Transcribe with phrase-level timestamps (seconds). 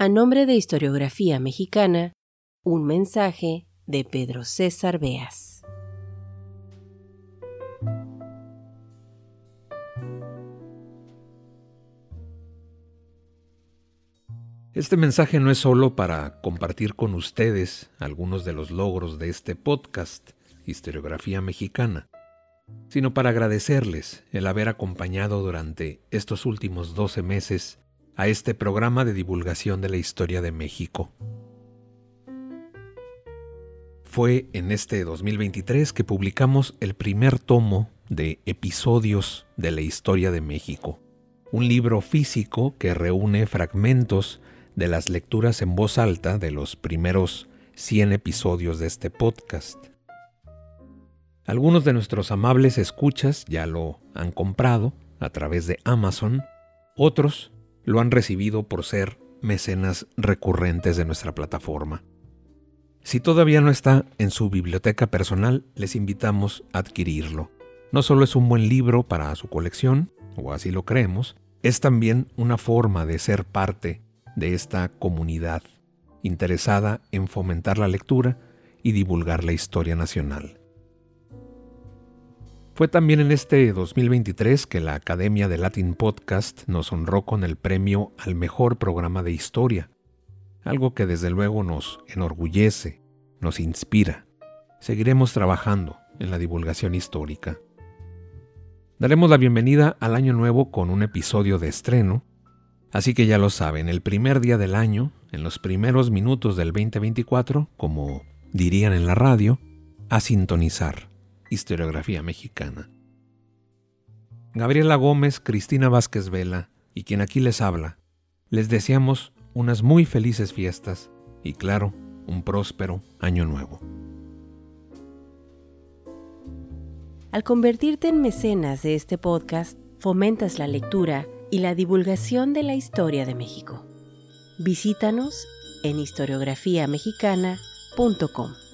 [0.00, 2.12] A nombre de Historiografía Mexicana,
[2.62, 5.64] un mensaje de Pedro César Beas.
[14.72, 19.56] Este mensaje no es solo para compartir con ustedes algunos de los logros de este
[19.56, 20.30] podcast,
[20.64, 22.06] Historiografía Mexicana,
[22.88, 27.80] sino para agradecerles el haber acompañado durante estos últimos 12 meses
[28.18, 31.12] a este programa de divulgación de la historia de México.
[34.02, 40.40] Fue en este 2023 que publicamos el primer tomo de Episodios de la Historia de
[40.40, 40.98] México,
[41.52, 44.40] un libro físico que reúne fragmentos
[44.74, 49.78] de las lecturas en voz alta de los primeros 100 episodios de este podcast.
[51.46, 56.42] Algunos de nuestros amables escuchas ya lo han comprado a través de Amazon,
[56.96, 57.52] otros
[57.88, 62.04] lo han recibido por ser mecenas recurrentes de nuestra plataforma.
[63.02, 67.50] Si todavía no está en su biblioteca personal, les invitamos a adquirirlo.
[67.90, 72.30] No solo es un buen libro para su colección, o así lo creemos, es también
[72.36, 74.02] una forma de ser parte
[74.36, 75.62] de esta comunidad
[76.22, 78.38] interesada en fomentar la lectura
[78.82, 80.60] y divulgar la historia nacional.
[82.78, 87.56] Fue también en este 2023 que la Academia de Latin Podcast nos honró con el
[87.56, 89.90] premio al mejor programa de historia,
[90.62, 93.02] algo que desde luego nos enorgullece,
[93.40, 94.28] nos inspira.
[94.78, 97.58] Seguiremos trabajando en la divulgación histórica.
[99.00, 102.24] Daremos la bienvenida al año nuevo con un episodio de estreno,
[102.92, 106.68] así que ya lo saben, el primer día del año, en los primeros minutos del
[106.68, 109.58] 2024, como dirían en la radio,
[110.10, 111.08] a sintonizar
[111.50, 112.90] historiografía mexicana.
[114.54, 117.98] Gabriela Gómez, Cristina Vázquez Vela y quien aquí les habla,
[118.50, 121.10] les deseamos unas muy felices fiestas
[121.42, 121.92] y claro,
[122.26, 123.80] un próspero año nuevo.
[127.30, 132.74] Al convertirte en mecenas de este podcast, fomentas la lectura y la divulgación de la
[132.74, 133.84] historia de México.
[134.58, 135.46] Visítanos
[135.84, 138.67] en historiografiamexicana.com.